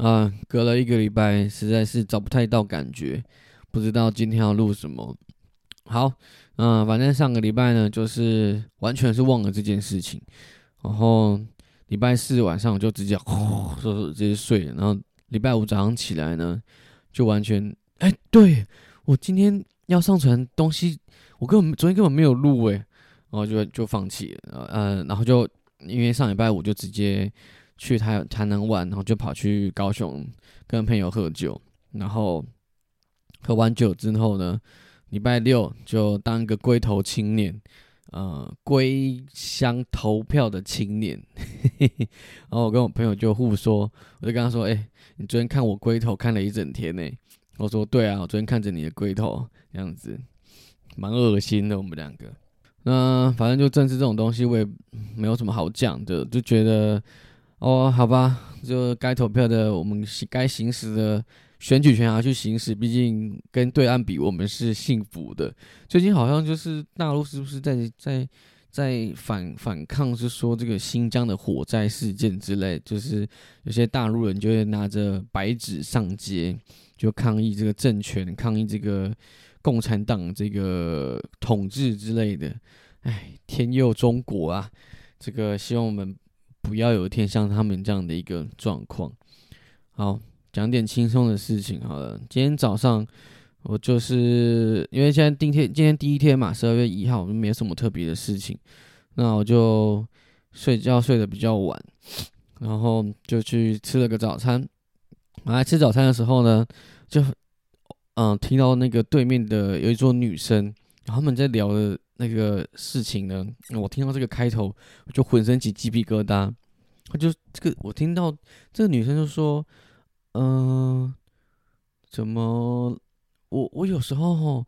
[0.00, 3.22] 啊，隔了一个礼拜，实在是找不太到感觉，
[3.70, 5.14] 不知道今天要录什么。
[5.84, 6.10] 好，
[6.56, 10.18] 嗯，反正上个礼拜呢，就是完全是忘了这件事情，
[10.82, 11.38] 然后
[11.88, 16.62] 礼拜四晚上我就直接呼，说直接睡了，然后礼拜五早上起来呢，
[17.12, 18.66] 就完全，哎，对
[19.04, 20.98] 我今天要上传东西，
[21.38, 25.46] 我根本昨天根本没有录哎，然后就就放弃了，呃，然后就
[25.80, 27.30] 因为上礼拜五就直接
[27.80, 30.28] 去台台南玩，然后就跑去高雄
[30.66, 31.58] 跟朋友喝酒，
[31.92, 32.44] 然后
[33.40, 34.60] 喝完酒之后呢。
[35.08, 37.60] 礼拜六就当一个龟头青年，
[38.12, 41.20] 呃，归乡投票的青年。
[42.48, 44.86] 然后我跟我朋友就互说，我就跟他说：“哎，
[45.16, 47.02] 你昨天看我龟头看了一整天呢。”
[47.58, 50.16] 我说：“对啊，我昨天看着你的龟头，这样子
[50.94, 52.26] 蛮恶心的。”我们两个，
[52.84, 54.64] 那反正就政治这种东西，我也
[55.16, 57.02] 没有什么好讲的，就觉得
[57.60, 61.24] 哦，好吧，就该投票的，我们该行使的。
[61.60, 65.54] 选举权啊去行使，毕竟跟对岸比，我们是幸福的。
[65.86, 68.26] 最近好像就是大陆是不是在在
[68.70, 73.28] 在反反抗，是说这个新疆的火灾事件之类，就是
[73.64, 76.58] 有些大陆人就会拿着白纸上街，
[76.96, 79.14] 就抗议这个政权，抗议这个
[79.60, 82.58] 共产党这个统治之类的。
[83.02, 84.70] 哎，天佑中国啊！
[85.18, 86.16] 这个希望我们
[86.62, 89.12] 不要有一天像他们这样的一个状况。
[89.90, 90.18] 好。
[90.52, 92.20] 讲点轻松的事情好了。
[92.28, 93.06] 今天早上
[93.62, 98.58] 我就是因为现在今天今天第一天嘛，十二月一号，没什么特别的事情，
[99.14, 100.04] 那我就
[100.50, 101.80] 睡觉睡得比较晚，
[102.58, 104.68] 然后就去吃了个早餐。
[105.44, 106.66] 来吃早餐的时候呢，
[107.06, 107.24] 就
[108.14, 110.64] 嗯听到那个对面的有一桌女生，
[111.04, 114.76] 然后他们在聊的那个事情呢，我听到这个开头，
[115.06, 116.52] 我就浑身起鸡皮疙瘩。
[117.06, 118.30] 他就这个我听到
[118.72, 119.66] 这个女生就说。
[120.32, 121.12] 嗯，
[122.08, 122.96] 怎么？
[123.48, 124.64] 我我有时候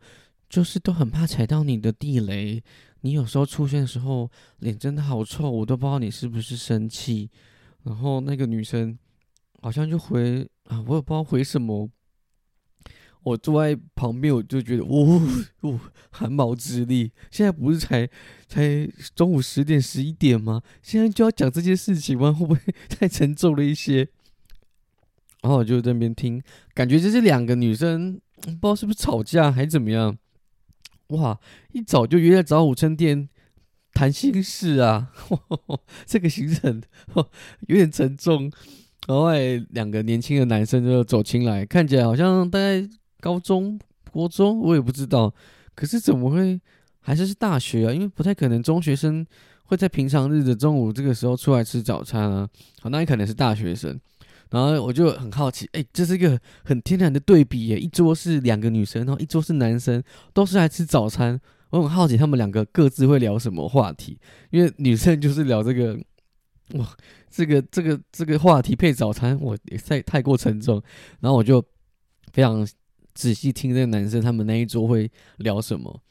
[0.49, 2.61] 就是都很怕踩到你的地雷。
[2.99, 7.31] 你有时候出现的时候，脸真的好臭，我都不知道你是不是生气。
[7.83, 8.99] 然后那个女生
[9.61, 11.89] 好像就回啊，我也不知道回什么。
[13.23, 15.21] 我坐在旁边，我就觉得，呜
[15.63, 15.79] 呜，
[16.11, 17.11] 汗毛直立。
[17.31, 18.07] 现在不是才
[18.47, 20.61] 才中午十点十一点吗？
[20.81, 22.31] 现在就要讲这件事情吗？
[22.31, 24.07] 会不会太沉重了一些？
[25.41, 26.41] 然后我就在那边听，
[26.73, 30.17] 感觉就是两个女生不知道是不是吵架还是怎么样，
[31.07, 31.39] 哇！
[31.71, 33.27] 一早就约在早午餐店
[33.93, 35.11] 谈心事啊，
[36.05, 36.81] 这个行程
[37.67, 38.51] 有点沉重。
[39.05, 39.31] 然后
[39.71, 42.87] 两个年轻的男生就走进来，看起来好像大概
[43.23, 43.79] 高中、
[44.11, 45.33] 国中，我也不知道。
[45.73, 46.59] 可是怎么会
[46.99, 47.93] 还是是大学啊？
[47.93, 49.25] 因为不太可能中学生
[49.63, 52.49] 会在平常日的中午这个时候出来吃早餐啊。
[52.81, 53.97] 好，那也可能是大学生。
[54.49, 57.79] 然后我就很好奇，哎，这是一个很天然的对比耶！
[57.79, 60.03] 一桌是两个女生，然后一桌是男生，
[60.33, 61.39] 都是来吃早餐。
[61.69, 64.19] 我很好奇他们两个各自会聊什么话题，
[64.51, 65.97] 因为女生就是聊这个，
[66.73, 66.87] 哇，
[67.31, 70.79] 这个这个这个话题配早餐，我也太太过沉重。
[71.19, 71.63] 然后我就
[72.31, 72.67] 非常
[73.13, 76.01] 仔细听这个男生他们那一桌会聊什么，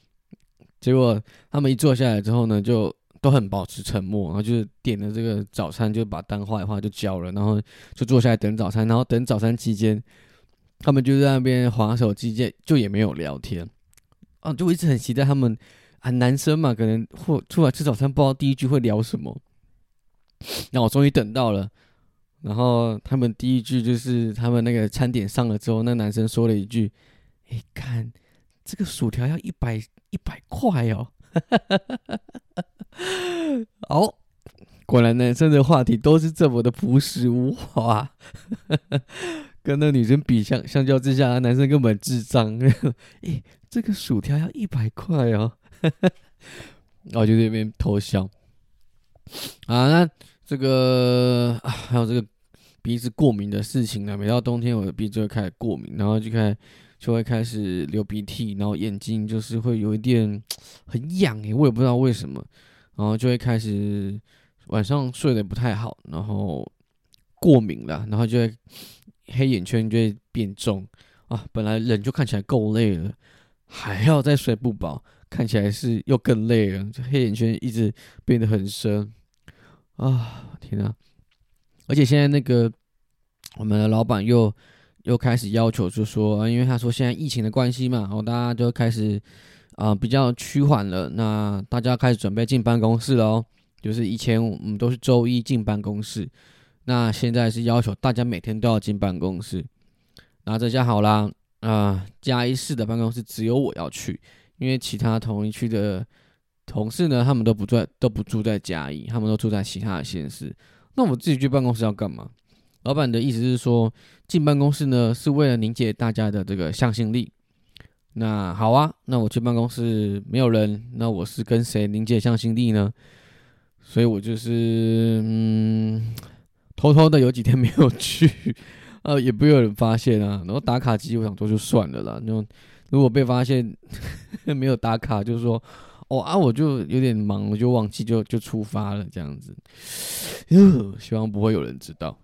[0.81, 1.21] 结果
[1.51, 2.95] 他们一坐下来之后呢，就。
[3.23, 7.63] 都很保持沉默，然后就是点了这个早餐，就把单画一画就交了，然后
[7.95, 8.85] 就坐下来等早餐。
[8.89, 10.03] 然后等早餐期间，
[10.81, 13.65] 他们就在那边划手机，就就也没有聊天。
[14.41, 15.57] 啊，就一直很期待他们
[16.01, 19.41] 啊，男生嘛，可能或出来吃早餐，不知道第一句会聊什么。
[20.73, 21.71] 那我终于等到了，
[22.43, 26.91] 然后他们第一句就是他们那个餐点上了之后，那男生说了一句
[27.51, 28.13] ：“哎，看
[28.65, 29.77] 这个薯条要一百
[30.11, 31.09] 一百块哦。
[33.89, 34.19] ”好，
[34.85, 38.11] 果然男生的话题都是这么的朴实无华，
[39.63, 42.59] 跟那女生比相相较之下，男生根本智障。
[43.23, 45.53] 诶，这个薯条要一百块哦，
[47.05, 48.29] 然后就在那边偷笑。
[49.67, 50.11] 啊，那
[50.53, 52.23] 这个啊，还有这个
[52.83, 54.19] 鼻子过敏的事情呢。
[54.19, 56.57] 每到冬天，我的鼻子就会开始过敏，然后就开始。
[56.99, 60.41] 就会开始流鼻涕，然后眼睛就是会有一点
[60.87, 62.41] 很痒诶，我也不知道为什么，
[62.95, 64.21] 然后就会开始
[64.69, 66.65] 晚上睡得不太好，然后
[67.41, 68.55] 过敏了，然后就会
[69.27, 70.87] 黑眼圈就会变重
[71.27, 71.45] 啊。
[71.51, 73.13] 本来人就看起来够累了，
[73.67, 77.93] 还要再睡不饱，看起来是又更累了，就黑眼圈一直
[78.25, 79.13] 变得很深
[80.11, 80.49] 啊！
[80.61, 80.95] 天啊！
[81.87, 82.71] 而且现在那个
[83.57, 84.53] 我们的老板又。
[85.05, 89.21] 又开始要求，就说，因为他说现在疫情的关系嘛，然后大家就开始
[89.75, 93.45] 啊比较趋缓了，那大家开始准备进办公室了哦。
[93.81, 96.31] 就是以前我们都是周一进办公室，
[96.85, 99.67] 那现在是要求大家每天都要进办公室。
[100.45, 101.29] 那这下好啦，
[101.63, 104.21] 啊，嘉义市的办公室只有我要去，
[104.59, 106.07] 因为其他同一区的
[106.67, 110.55] 同事呢，他们都不在，都不住在嘉义，他们都住在其他的县市。
[110.95, 112.29] 那我自己去办公室要干嘛？
[112.85, 113.93] 老板的意思是说，
[114.27, 117.31] 进办公室呢是为了凝结大家的这个向心力。
[118.15, 122.93] 那好啊，那我去办公室没有人，那我是跟谁凝结向心力呢？
[123.81, 126.15] 所以我就是嗯，
[126.77, 128.55] 偷偷的有几天没有去，
[129.03, 130.43] 呃，也不有人发现啊。
[130.47, 132.21] 然后打卡机，我想说就算了啦。
[132.27, 132.45] 就
[132.91, 133.75] 如果被发现
[134.45, 135.63] 没有打卡，就是说
[136.13, 139.57] 哦啊，我就有点忙，我就忘记就就出发了这样子。
[140.55, 142.19] 哟，希望不会有人知道。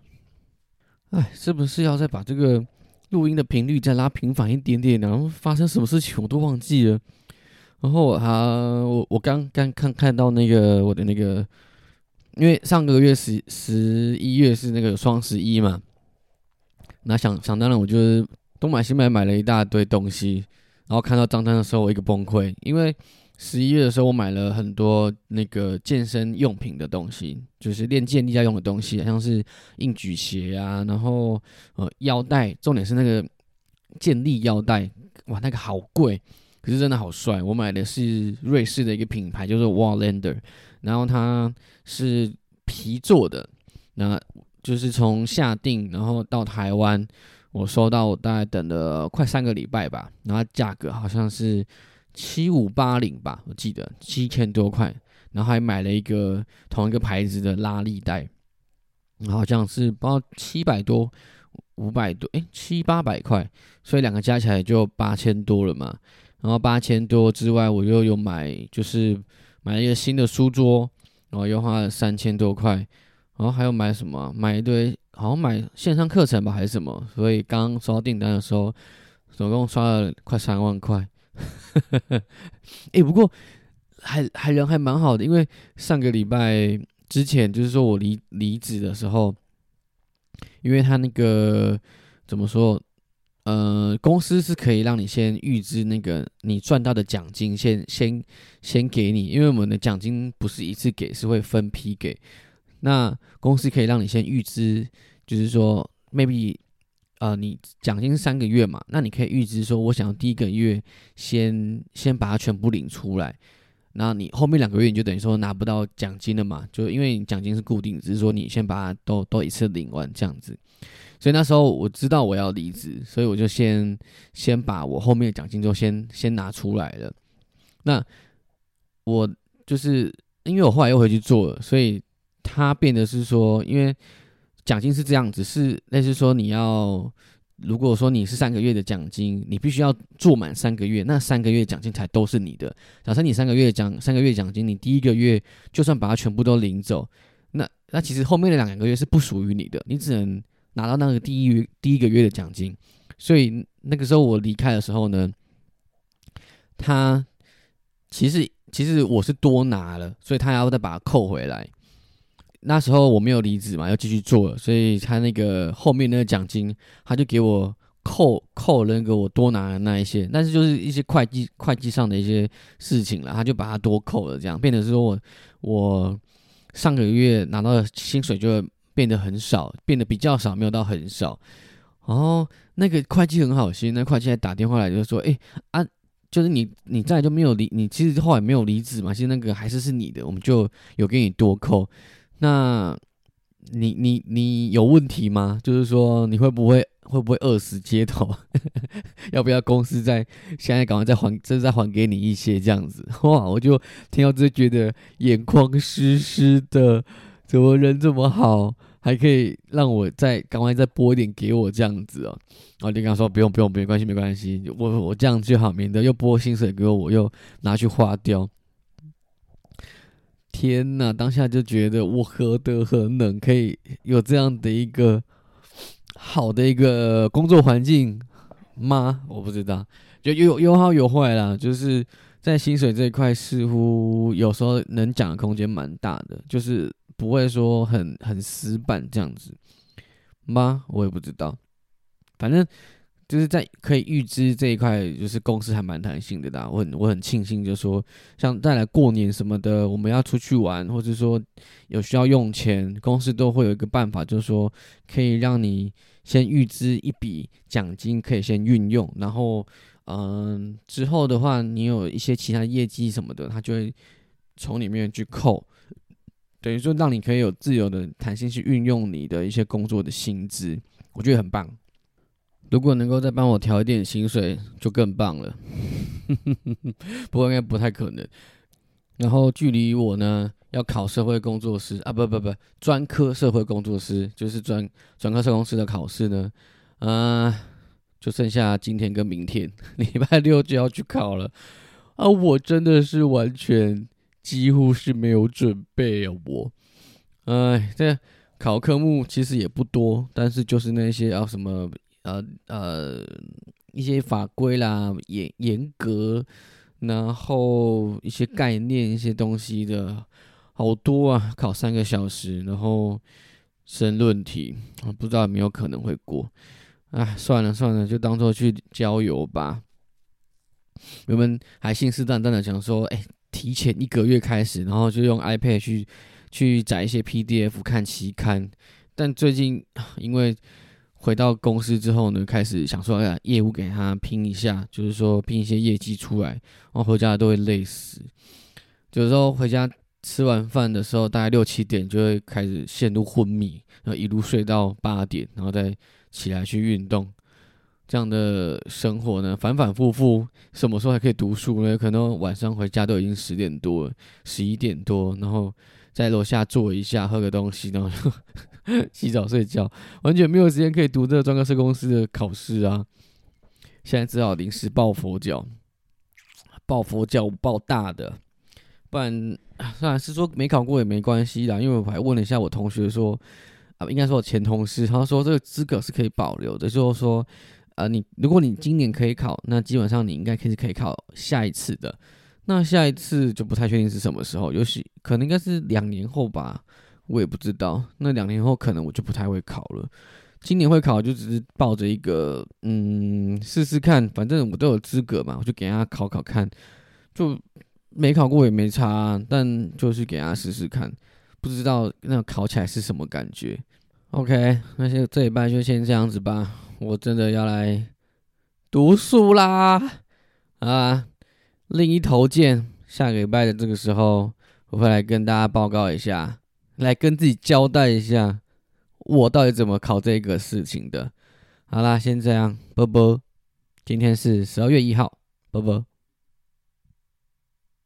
[1.08, 2.62] 哎，是不是要再把这个
[3.08, 5.00] 录音的频率再拉频繁一点点？
[5.00, 7.00] 然后发生什么事情我都忘记了。
[7.80, 11.46] 然后我我我刚刚看看到那个我的那个，
[12.34, 15.80] 因为上个月十十一月是那个双十一嘛，
[17.04, 18.22] 那想想当然我就是
[18.60, 20.44] 东买西买买了一大堆东西，
[20.88, 22.94] 然后看到账单的时候我一个崩溃，因为。
[23.40, 29.42] 十一月的时候，我买了很多那个健身用品的东西，就是练健力要用的东西，像是
[29.76, 31.40] 硬举鞋啊，然后
[31.76, 33.24] 呃腰带，重点是那个
[34.00, 34.90] 健力腰带，
[35.26, 36.20] 哇，那个好贵，
[36.60, 37.40] 可是真的好帅。
[37.40, 40.36] 我买的是瑞士的一个品牌，就是 Wallander，
[40.80, 42.28] 然后它是
[42.64, 43.48] 皮做的，
[43.94, 44.20] 那
[44.64, 47.06] 就是从下定然后到台湾，
[47.52, 51.64] 我收到我大概等了快三个礼拜吧，然后价格好像是。
[52.18, 54.92] 七五八零吧，我记得七千多块，
[55.30, 58.28] 然后还买了一个同一个牌子的拉力带，
[59.28, 61.08] 好像是不知道七百多、
[61.76, 63.48] 五百多，哎，七八百块，
[63.84, 65.96] 所以两个加起来就八千多了嘛。
[66.40, 69.16] 然后八千多之外，我又有买，就是
[69.62, 70.90] 买了一个新的书桌，
[71.30, 72.74] 然后又花了三千多块。
[73.36, 74.34] 然后还有买什么？
[74.34, 77.06] 买一堆，好像买线上课程吧，还是什么？
[77.14, 78.74] 所以刚收到订单的时候，
[79.30, 81.06] 总共刷了快三万块。
[82.92, 83.30] 哎，不过
[84.00, 85.46] 还还人还蛮好的，因为
[85.76, 89.34] 上个礼拜之前就是说我离离职的时候，
[90.62, 91.78] 因为他那个
[92.26, 92.80] 怎么说，
[93.44, 98.22] 呃，公司是可以让你先预支那个你赚到的奖金，先先
[98.62, 102.16] 先给你，因为我们的奖金不是一次给，是会分批给。
[102.80, 104.88] 那公司可以让你先预支，
[105.26, 106.56] 就是说 maybe。
[107.20, 110.80] 呃，你奖金三个月嘛，那你可以预支说，我想要第一个月
[111.16, 113.36] 先先把它全部领出来，
[113.94, 120.56] 那你后面两个月你就等于说拿不到奖金了嘛，就因为奖金是固定，只是说你先把它都都一次领完这样子。
[121.18, 123.98] 所以那时候我知道我要离职，所以我就先
[124.32, 127.12] 先把我后面的奖金就先先拿出来了。
[127.82, 128.00] 那
[129.02, 129.28] 我
[129.66, 132.00] 就是因为我后来又回去做了，所以
[132.44, 133.92] 它变得是说，因为。
[134.68, 137.10] 奖金是这样子，是类似说你要，
[137.56, 142.76] 如果说你是三个月的奖金，你必须要做满三个月，那三个月奖金才都是你的。
[143.02, 145.42] 假设你三个月奖三个月奖金，你第一个月
[145.72, 147.08] 就算把它全部都领走，
[147.52, 150.42] 那那其实后面的两个月是不属于你的，你只能
[150.74, 152.76] 拿到那个第一第一个月的奖金。
[153.16, 155.32] 所以那个时候我离开的时候呢，
[156.76, 157.24] 他
[158.10, 161.66] 其实其实我是多拿了，所以他要再把它扣回来。
[162.60, 166.74] 那时候我没有离职嘛，要继续做，所以他那个后面那个奖金，
[167.04, 172.48] 他就给我扣扣那个我多拿的那一些，但是就是一些会计会计上的一些
[172.78, 175.18] 事情了，他就把它多扣了，这样变得是说我
[175.60, 176.20] 我
[176.74, 181.38] 上个月拿到的薪水就变得很少，变得比较少，没有到很少。
[182.06, 185.38] 然后那个会计很好心，那会计还打电话来就说：“哎
[185.72, 185.86] 啊，
[186.30, 191.88] 就是你你再就没有离，你其实后来没有离职嘛，其实那个还是是你的，我们就有给你多扣。”
[192.38, 192.96] 那，
[193.72, 195.58] 你你你有问题吗？
[195.62, 198.28] 就是说你会不会会不会饿死街头？
[199.32, 200.26] 要不要公司在
[200.58, 203.06] 现在赶快再还，再再还给你一些这样子？
[203.24, 203.48] 哇！
[203.48, 203.80] 我就
[204.10, 207.04] 听到这觉得眼眶湿湿的，
[207.46, 212.38] 怎么人这么好，还可以让我再赶快再拨一点给我这样子哦。
[212.80, 217.30] 然后就跟他说不用不用，没关系没关系，我我这样就好，免得又拨薪水给我，我又
[217.62, 218.48] 拿去花掉。
[220.50, 221.12] 天呐！
[221.12, 225.22] 当下就觉得我何德何能，可以有这样的一个
[226.16, 228.20] 好的一个工作环境
[228.74, 229.22] 吗？
[229.28, 229.86] 我不知道，
[230.22, 231.56] 就有有好有坏啦。
[231.56, 232.04] 就是
[232.40, 239.54] 在薪水这一块，似乎有时候能讲的空间蛮大的，就是不会说很很死板这样子
[240.46, 240.84] 吗？
[240.88, 241.56] 我也不知道。
[242.38, 242.66] 反正
[243.28, 246.66] 就是在可以预支这一块，就是公司还蛮弹性的啦。
[246.66, 248.02] 我很我很庆幸，就是说
[248.38, 251.38] 像再来过年什么的，我们要出去玩，或者说
[251.88, 254.72] 有需要用钱，公司都会有一个办法，就是说
[255.06, 255.92] 可以让你
[256.24, 259.66] 先预支一笔奖金，可以先运用，然后
[260.06, 263.94] 嗯之后的话，你有一些其他业绩什么的，他就会
[264.56, 265.62] 从里面去扣。
[266.60, 270.76] 等于说，让你可以有自由的弹性去运用你的一些工作的薪资，
[271.12, 271.68] 我觉得很棒。
[272.70, 275.56] 如果能够再帮我调一点薪水，就更棒了。
[277.30, 278.26] 不过应该不太可能。
[279.16, 286.52] 然后距离我呢要考社会工作师啊，不不不，专科社会工作师，就是专专科社会工师的考试呢，
[286.98, 287.54] 啊，
[288.20, 291.50] 就剩下今天跟明天， 礼拜六就要去考了。
[292.16, 294.08] 啊，我真的是完全。
[294.40, 296.32] 几乎是没有准备啊！
[296.46, 296.72] 我，
[297.44, 298.18] 哎，这
[298.56, 301.90] 考科目其实也不多，但是就是那些啊什么
[302.34, 303.24] 呃呃
[303.92, 306.44] 一些法规啦严严格，
[307.00, 310.24] 然后一些概念一些东西的
[310.72, 313.20] 好多啊，考三个小时，然后
[313.84, 314.76] 申论题，
[315.18, 316.50] 不知道有没有可能会过？
[317.10, 319.82] 哎，算了算了，就当做去郊游吧。
[321.26, 323.24] 我们还信誓旦旦的讲说，哎。
[323.50, 326.06] 提前一个月开始，然后就用 iPad 去
[326.50, 328.70] 去载一些 PDF 看期刊。
[329.14, 329.82] 但最近
[330.18, 330.54] 因为
[331.18, 338.22] 回到公司之后呢，开始想说，哎呀，业务给他拼一下，就是说拼一些业绩出来，然后回家都会累死。
[339.14, 339.90] 有时候回家
[340.22, 345.92] 吃完饭的时候，大概六七点就会开始陷入昏迷，然后一路睡到八点，然后再
[346.30, 347.26] 起来去运动。
[348.06, 351.98] 这样的生活呢，反反复复，什么时候还可以读书呢？
[351.98, 354.10] 可能晚上回家都已经十点多、
[354.44, 355.74] 十一点多，然后
[356.14, 358.32] 在楼下坐一下，喝个东西，然后就
[359.12, 359.90] 洗澡睡觉，
[360.22, 363.04] 完全没有时间可以读这个专科社公司的考试啊！
[364.04, 365.66] 现在只好临时抱佛脚，
[366.86, 368.38] 抱佛脚抱大的，
[369.10, 369.58] 不然
[369.98, 373.38] 算然是说没考过也没关系啦，因为我还问了一下我同学说，
[373.98, 377.46] 啊，应该说我前同事，他说这个资格是可以保留的，就是说。
[377.98, 382.16] 啊，你如果你今年可以考，那基本上你应该可以可以考下一次的。
[382.66, 386.80] 那下一次就不太确定是什么时候，尤其可能应该是两年后吧，
[387.28, 388.02] 我也不知道。
[388.18, 390.08] 那两年后可能我就不太会考了。
[390.60, 396.68] 今年会考就只是抱着一个嗯试试看，反正我都有资格嘛，我就给他考考看。
[397.32, 397.56] 就
[398.10, 401.12] 没考过也没差，但就是给他试试看，
[401.60, 403.78] 不知道那考起来是什么感觉。
[404.32, 406.72] OK，那就这一拜就先这样子吧。
[406.98, 408.08] 我真的要来
[408.90, 410.02] 读书啦！
[410.80, 411.28] 啊，
[411.86, 412.90] 另一头见。
[413.06, 414.52] 下个礼拜的这个时候，
[414.90, 416.58] 我会来跟大家报告一下，
[416.98, 418.58] 来跟自己交代一下，
[419.18, 421.30] 我到底怎么考这个事情的。
[421.86, 423.40] 好啦，先这样，啵啵。
[424.04, 425.38] 今天是十二月一号，
[425.70, 426.04] 啵啵。